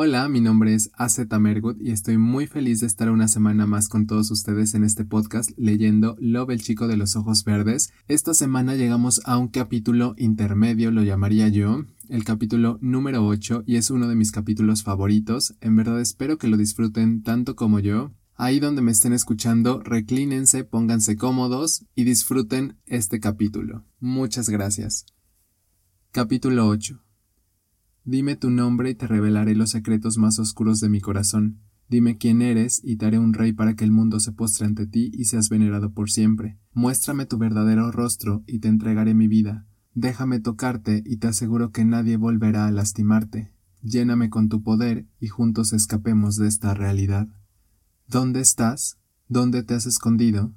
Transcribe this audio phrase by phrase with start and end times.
[0.00, 3.88] Hola, mi nombre es AZ Mergut y estoy muy feliz de estar una semana más
[3.88, 7.92] con todos ustedes en este podcast leyendo Love el chico de los ojos verdes.
[8.06, 13.74] Esta semana llegamos a un capítulo intermedio, lo llamaría yo, el capítulo número 8 y
[13.74, 15.56] es uno de mis capítulos favoritos.
[15.60, 18.12] En verdad espero que lo disfruten tanto como yo.
[18.36, 23.84] Ahí donde me estén escuchando, reclínense, pónganse cómodos y disfruten este capítulo.
[23.98, 25.06] Muchas gracias.
[26.12, 27.00] Capítulo 8
[28.10, 31.58] Dime tu nombre y te revelaré los secretos más oscuros de mi corazón.
[31.90, 34.86] Dime quién eres y te haré un rey para que el mundo se postre ante
[34.86, 36.58] ti y seas venerado por siempre.
[36.72, 39.66] Muéstrame tu verdadero rostro y te entregaré mi vida.
[39.92, 43.52] Déjame tocarte y te aseguro que nadie volverá a lastimarte.
[43.82, 47.28] Lléname con tu poder y juntos escapemos de esta realidad.
[48.06, 48.96] ¿Dónde estás?
[49.28, 50.54] ¿Dónde te has escondido?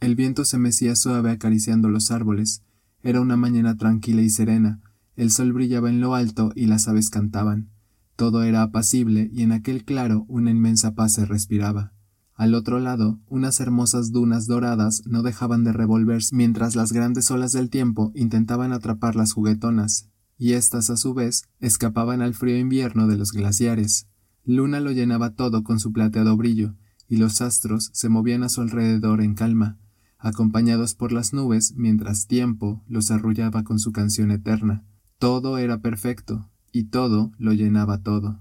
[0.00, 2.62] El viento se mecía suave acariciando los árboles.
[3.02, 4.82] Era una mañana tranquila y serena,
[5.20, 7.68] el sol brillaba en lo alto y las aves cantaban.
[8.16, 11.92] Todo era apacible y en aquel claro una inmensa paz se respiraba.
[12.34, 17.52] Al otro lado, unas hermosas dunas doradas no dejaban de revolverse mientras las grandes olas
[17.52, 23.06] del tiempo intentaban atrapar las juguetonas, y éstas a su vez escapaban al frío invierno
[23.06, 24.06] de los glaciares.
[24.46, 26.76] Luna lo llenaba todo con su plateado brillo,
[27.08, 29.76] y los astros se movían a su alrededor en calma,
[30.18, 34.86] acompañados por las nubes mientras tiempo los arrullaba con su canción eterna.
[35.20, 38.40] Todo era perfecto, y todo lo llenaba todo.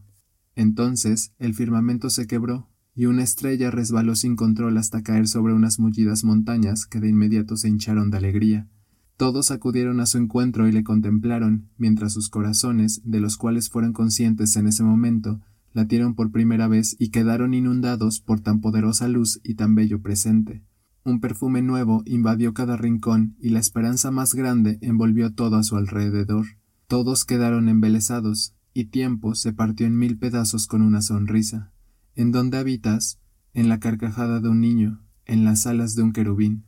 [0.55, 5.77] Entonces el firmamento se quebró, y una estrella resbaló sin control hasta caer sobre unas
[5.77, 8.69] mullidas montañas que de inmediato se hincharon de alegría.
[9.17, 13.91] Todos acudieron a su encuentro y le contemplaron, mientras sus corazones, de los cuales fueron
[13.91, 15.41] conscientes en ese momento,
[15.73, 20.63] latieron por primera vez y quedaron inundados por tan poderosa luz y tan bello presente.
[21.03, 25.75] Un perfume nuevo invadió cada rincón y la esperanza más grande envolvió todo a su
[25.75, 26.45] alrededor.
[26.89, 31.71] Todos quedaron embelesados, y tiempo se partió en mil pedazos con una sonrisa.
[32.15, 33.19] ¿En dónde habitas?
[33.53, 36.65] En la carcajada de un niño, en las alas de un querubín.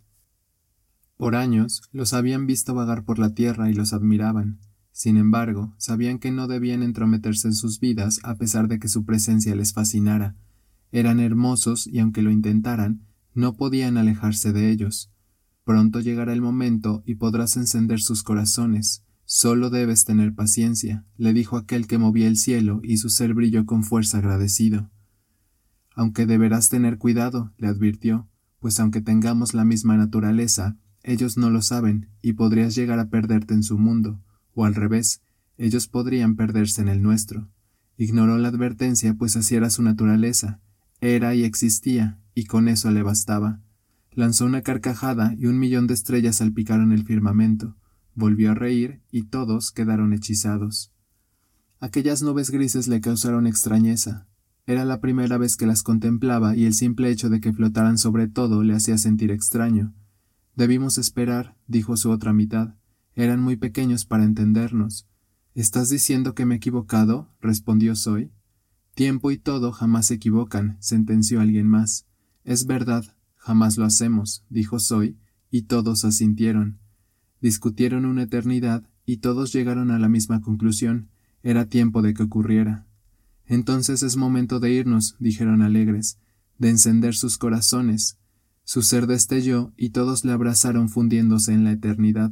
[1.17, 4.59] Por años los habían visto vagar por la tierra y los admiraban.
[4.91, 9.05] Sin embargo, sabían que no debían entrometerse en sus vidas a pesar de que su
[9.05, 10.35] presencia les fascinara.
[10.91, 15.11] Eran hermosos y aunque lo intentaran, no podían alejarse de ellos.
[15.63, 21.55] Pronto llegará el momento y podrás encender sus corazones, Solo debes tener paciencia, le dijo
[21.55, 24.91] aquel que movía el cielo, y su ser brilló con fuerza agradecido.
[25.95, 28.27] Aunque deberás tener cuidado, le advirtió,
[28.59, 33.53] pues aunque tengamos la misma naturaleza, ellos no lo saben, y podrías llegar a perderte
[33.53, 34.21] en su mundo,
[34.53, 35.21] o al revés,
[35.57, 37.47] ellos podrían perderse en el nuestro.
[37.95, 40.59] Ignoró la advertencia, pues así era su naturaleza,
[40.99, 43.61] era y existía, y con eso le bastaba.
[44.11, 47.77] Lanzó una carcajada y un millón de estrellas salpicaron el firmamento.
[48.15, 50.91] Volvió a reír y todos quedaron hechizados.
[51.79, 54.27] Aquellas nubes grises le causaron extrañeza.
[54.67, 58.27] Era la primera vez que las contemplaba y el simple hecho de que flotaran sobre
[58.27, 59.93] todo le hacía sentir extraño.
[60.55, 62.75] Debimos esperar, dijo su otra mitad.
[63.15, 65.07] Eran muy pequeños para entendernos.
[65.55, 67.33] ¿Estás diciendo que me he equivocado?
[67.41, 68.31] respondió Soy.
[68.93, 72.05] Tiempo y todo jamás se equivocan, sentenció alguien más.
[72.43, 75.17] Es verdad, jamás lo hacemos, dijo Soy,
[75.49, 76.80] y todos asintieron.
[77.41, 81.09] Discutieron una eternidad y todos llegaron a la misma conclusión.
[81.43, 82.85] Era tiempo de que ocurriera.
[83.47, 86.17] Entonces es momento de irnos, dijeron alegres,
[86.57, 88.17] de encender sus corazones.
[88.63, 92.31] Su ser destelló y todos le abrazaron fundiéndose en la eternidad.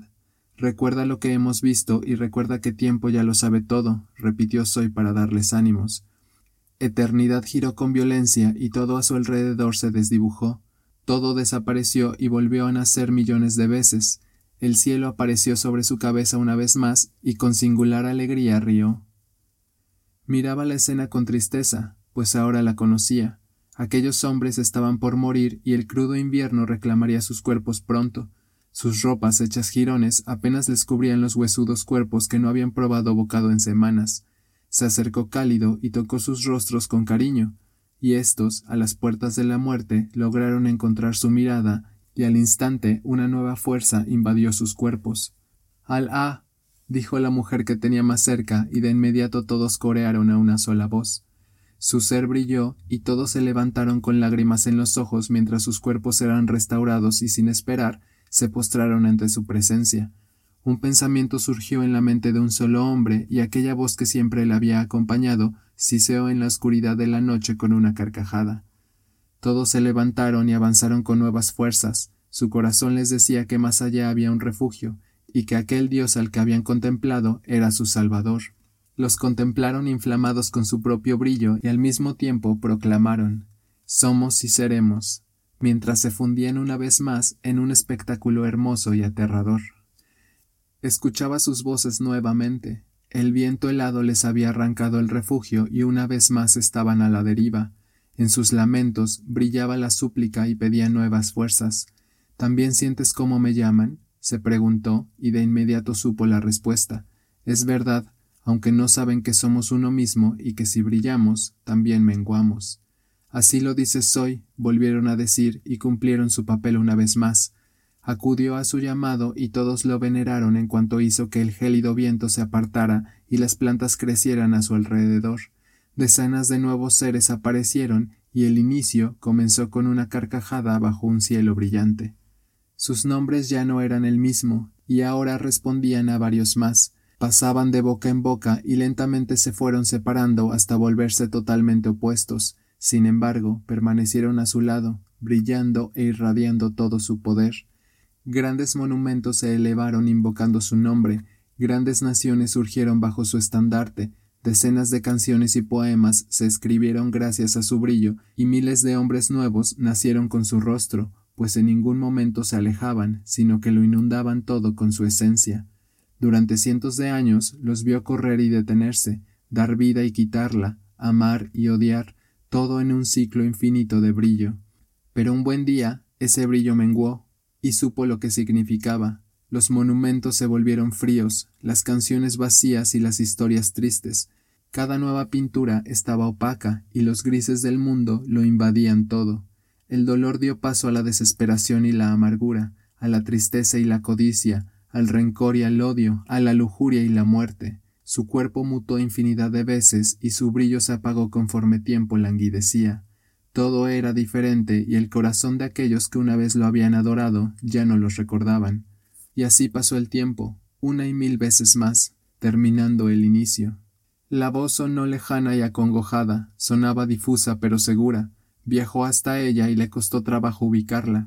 [0.55, 4.89] Recuerda lo que hemos visto y recuerda que tiempo ya lo sabe todo, repitió Soy
[4.89, 6.05] para darles ánimos.
[6.79, 10.61] Eternidad giró con violencia y todo a su alrededor se desdibujó.
[11.03, 14.21] Todo desapareció y volvió a nacer millones de veces.
[14.59, 19.01] El cielo apareció sobre su cabeza una vez más y con singular alegría rió.
[20.25, 23.39] Miraba la escena con tristeza, pues ahora la conocía.
[23.75, 28.29] Aquellos hombres estaban por morir y el crudo invierno reclamaría sus cuerpos pronto.
[28.71, 33.51] Sus ropas hechas jirones apenas les cubrían los huesudos cuerpos que no habían probado bocado
[33.51, 34.25] en semanas.
[34.67, 37.55] Se acercó cálido y tocó sus rostros con cariño,
[38.01, 42.99] y éstos, a las puertas de la muerte, lograron encontrar su mirada y al instante
[43.05, 45.33] una nueva fuerza invadió sus cuerpos.
[45.85, 46.43] Al-Ah,
[46.89, 50.85] dijo la mujer que tenía más cerca, y de inmediato todos corearon a una sola
[50.85, 51.23] voz.
[51.77, 56.19] Su ser brilló, y todos se levantaron con lágrimas en los ojos mientras sus cuerpos
[56.19, 60.11] eran restaurados y sin esperar se postraron ante su presencia.
[60.65, 64.45] Un pensamiento surgió en la mente de un solo hombre, y aquella voz que siempre
[64.45, 68.65] le había acompañado siseó en la oscuridad de la noche con una carcajada.
[69.39, 72.11] Todos se levantaron y avanzaron con nuevas fuerzas.
[72.29, 74.97] Su corazón les decía que más allá había un refugio,
[75.27, 78.41] y que aquel Dios al que habían contemplado era su Salvador.
[78.95, 83.47] Los contemplaron inflamados con su propio brillo y al mismo tiempo proclamaron
[83.85, 85.23] Somos y seremos,
[85.59, 89.61] mientras se fundían una vez más en un espectáculo hermoso y aterrador.
[90.81, 92.83] Escuchaba sus voces nuevamente.
[93.09, 97.23] El viento helado les había arrancado el refugio y una vez más estaban a la
[97.23, 97.71] deriva.
[98.19, 101.85] En sus lamentos brillaba la súplica y pedían nuevas fuerzas.
[102.35, 103.99] ¿También sientes cómo me llaman?
[104.19, 107.05] se preguntó, y de inmediato supo la respuesta.
[107.45, 108.11] Es verdad,
[108.43, 112.81] aunque no saben que somos uno mismo y que si brillamos, también menguamos.
[113.29, 117.53] Así lo dices Soy, volvieron a decir y cumplieron su papel una vez más.
[118.01, 122.27] Acudió a su llamado y todos lo veneraron en cuanto hizo que el gélido viento
[122.27, 125.39] se apartara y las plantas crecieran a su alrededor.
[125.99, 131.55] Decenas de nuevos seres aparecieron y el inicio comenzó con una carcajada bajo un cielo
[131.55, 132.15] brillante.
[132.77, 137.81] Sus nombres ya no eran el mismo, y ahora respondían a varios más, pasaban de
[137.81, 144.39] boca en boca y lentamente se fueron separando hasta volverse totalmente opuestos, sin embargo, permanecieron
[144.39, 147.67] a su lado, brillando e irradiando todo su poder.
[148.23, 151.25] Grandes monumentos se elevaron invocando su nombre,
[151.57, 154.13] grandes naciones surgieron bajo su estandarte,
[154.43, 159.31] decenas de canciones y poemas se escribieron gracias a su brillo, y miles de hombres
[159.31, 164.43] nuevos nacieron con su rostro, pues en ningún momento se alejaban, sino que lo inundaban
[164.43, 165.67] todo con su esencia.
[166.19, 171.69] Durante cientos de años los vio correr y detenerse, dar vida y quitarla, amar y
[171.69, 172.15] odiar,
[172.49, 174.57] todo en un ciclo infinito de brillo.
[175.13, 177.25] Pero un buen día ese brillo menguó,
[177.61, 179.21] y supo lo que significaba.
[179.49, 184.29] Los monumentos se volvieron fríos, las canciones vacías y las historias tristes.
[184.71, 189.43] Cada nueva pintura estaba opaca y los grises del mundo lo invadían todo.
[189.87, 194.03] El dolor dio paso a la desesperación y la amargura, a la tristeza y la
[194.03, 197.79] codicia, al rencor y al odio, a la lujuria y la muerte.
[198.03, 203.03] Su cuerpo mutó infinidad de veces y su brillo se apagó conforme tiempo languidecía.
[203.51, 207.85] Todo era diferente y el corazón de aquellos que una vez lo habían adorado ya
[207.85, 208.85] no los recordaban.
[209.39, 213.79] Y así pasó el tiempo, una y mil veces más, terminando el inicio.
[214.27, 218.31] La voz sonó lejana y acongojada, sonaba difusa pero segura.
[218.65, 221.25] Viajó hasta ella y le costó trabajo ubicarla.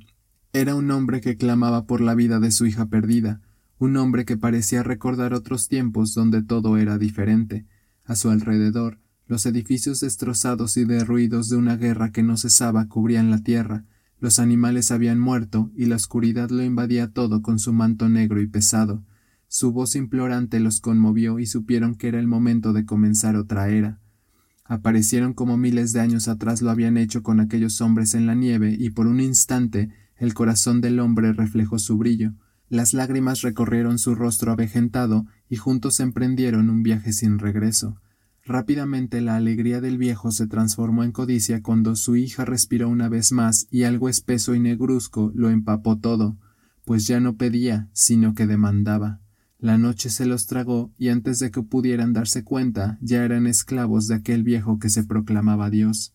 [0.52, 3.40] Era un hombre que clamaba por la vida de su hija perdida,
[3.78, 7.64] un hombre que parecía recordar otros tiempos donde todo era diferente.
[8.04, 13.30] A su alrededor, los edificios destrozados y derruidos de una guerra que no cesaba cubrían
[13.30, 13.86] la tierra,
[14.22, 18.46] los animales habían muerto y la oscuridad lo invadía todo con su manto negro y
[18.46, 19.02] pesado.
[19.48, 23.98] Su voz implorante los conmovió y supieron que era el momento de comenzar otra era.
[24.64, 28.76] Aparecieron como miles de años atrás lo habían hecho con aquellos hombres en la nieve
[28.78, 32.34] y por un instante el corazón del hombre reflejó su brillo.
[32.68, 38.00] Las lágrimas recorrieron su rostro avejentado y juntos emprendieron un viaje sin regreso.
[38.44, 43.30] Rápidamente la alegría del viejo se transformó en codicia cuando su hija respiró una vez
[43.30, 46.36] más y algo espeso y negruzco lo empapó todo,
[46.84, 49.20] pues ya no pedía, sino que demandaba.
[49.58, 54.08] La noche se los tragó y antes de que pudieran darse cuenta ya eran esclavos
[54.08, 56.12] de aquel viejo que se proclamaba Dios.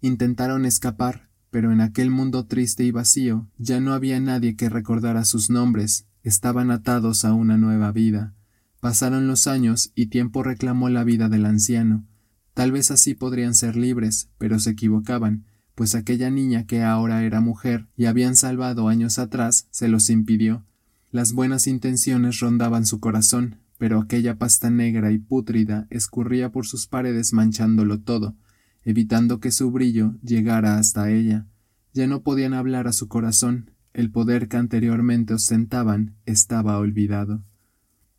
[0.00, 5.26] Intentaron escapar, pero en aquel mundo triste y vacío ya no había nadie que recordara
[5.26, 8.34] sus nombres, estaban atados a una nueva vida.
[8.82, 12.04] Pasaron los años y tiempo reclamó la vida del anciano.
[12.52, 15.44] Tal vez así podrían ser libres, pero se equivocaban,
[15.76, 20.64] pues aquella niña que ahora era mujer y habían salvado años atrás se los impidió.
[21.12, 26.88] Las buenas intenciones rondaban su corazón, pero aquella pasta negra y pútrida escurría por sus
[26.88, 28.34] paredes manchándolo todo,
[28.82, 31.46] evitando que su brillo llegara hasta ella.
[31.94, 37.44] Ya no podían hablar a su corazón, el poder que anteriormente ostentaban estaba olvidado.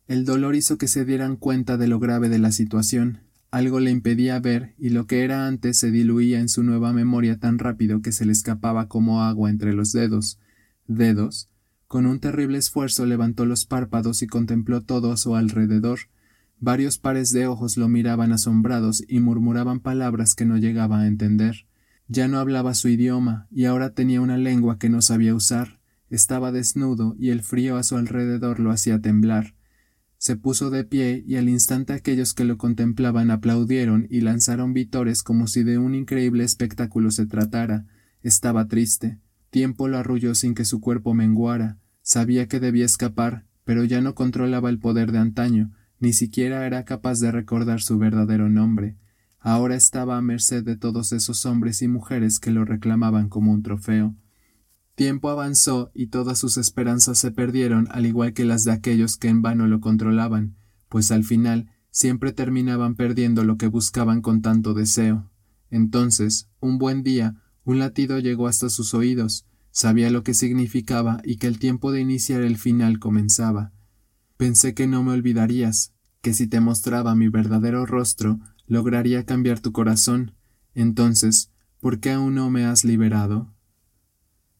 [0.06, 3.20] El dolor hizo que se dieran cuenta de lo grave de la situación,
[3.50, 7.38] algo le impedía ver y lo que era antes se diluía en su nueva memoria
[7.38, 10.38] tan rápido que se le escapaba como agua entre los dedos.
[10.86, 11.48] Dedos.
[11.86, 16.00] Con un terrible esfuerzo levantó los párpados y contempló todo a su alrededor,
[16.60, 21.66] Varios pares de ojos lo miraban asombrados y murmuraban palabras que no llegaba a entender.
[22.08, 25.80] Ya no hablaba su idioma, y ahora tenía una lengua que no sabía usar.
[26.08, 29.54] Estaba desnudo, y el frío a su alrededor lo hacía temblar.
[30.18, 35.22] Se puso de pie, y al instante aquellos que lo contemplaban aplaudieron y lanzaron vitores
[35.22, 37.86] como si de un increíble espectáculo se tratara.
[38.22, 39.18] Estaba triste.
[39.50, 41.78] Tiempo lo arrulló sin que su cuerpo menguara.
[42.02, 46.84] Sabía que debía escapar, pero ya no controlaba el poder de antaño, ni siquiera era
[46.84, 48.96] capaz de recordar su verdadero nombre.
[49.40, 53.62] Ahora estaba a merced de todos esos hombres y mujeres que lo reclamaban como un
[53.62, 54.16] trofeo.
[54.94, 59.28] Tiempo avanzó y todas sus esperanzas se perdieron al igual que las de aquellos que
[59.28, 60.56] en vano lo controlaban,
[60.88, 65.30] pues al final siempre terminaban perdiendo lo que buscaban con tanto deseo.
[65.70, 71.36] Entonces, un buen día, un latido llegó hasta sus oídos, sabía lo que significaba y
[71.36, 73.72] que el tiempo de iniciar el final comenzaba.
[74.36, 79.72] Pensé que no me olvidarías, que si te mostraba mi verdadero rostro, lograría cambiar tu
[79.72, 80.34] corazón.
[80.74, 83.53] Entonces, ¿por qué aún no me has liberado?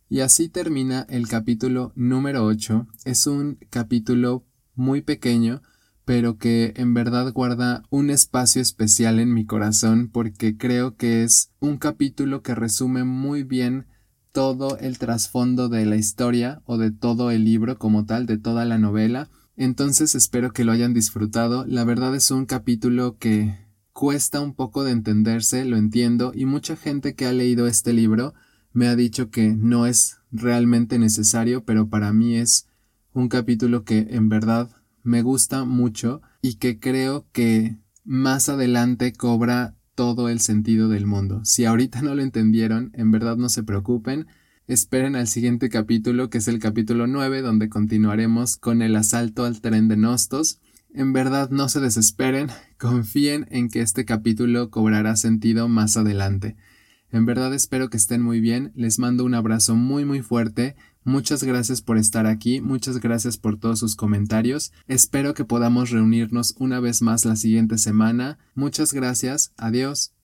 [0.09, 2.87] Y así termina el capítulo número 8.
[3.05, 4.45] Es un capítulo
[4.75, 5.63] muy pequeño,
[6.05, 11.53] pero que en verdad guarda un espacio especial en mi corazón porque creo que es
[11.59, 13.87] un capítulo que resume muy bien
[14.31, 18.67] todo el trasfondo de la historia o de todo el libro como tal, de toda
[18.67, 19.31] la novela.
[19.57, 21.65] Entonces espero que lo hayan disfrutado.
[21.67, 23.59] La verdad es un capítulo que
[23.95, 28.35] cuesta un poco de entenderse, lo entiendo, y mucha gente que ha leído este libro
[28.75, 32.66] me ha dicho que no es realmente necesario, pero para mí es
[33.12, 34.69] un capítulo que en verdad
[35.04, 41.40] me gusta mucho y que creo que más adelante cobra todo el sentido del mundo.
[41.45, 44.26] Si ahorita no lo entendieron, en verdad no se preocupen.
[44.66, 49.61] Esperen al siguiente capítulo, que es el capítulo 9, donde continuaremos con el asalto al
[49.61, 50.59] tren de Nostos.
[50.93, 56.57] En verdad no se desesperen, confíen en que este capítulo cobrará sentido más adelante.
[57.14, 61.44] En verdad espero que estén muy bien, les mando un abrazo muy muy fuerte, muchas
[61.44, 66.80] gracias por estar aquí, muchas gracias por todos sus comentarios, espero que podamos reunirnos una
[66.80, 70.11] vez más la siguiente semana, muchas gracias, adiós.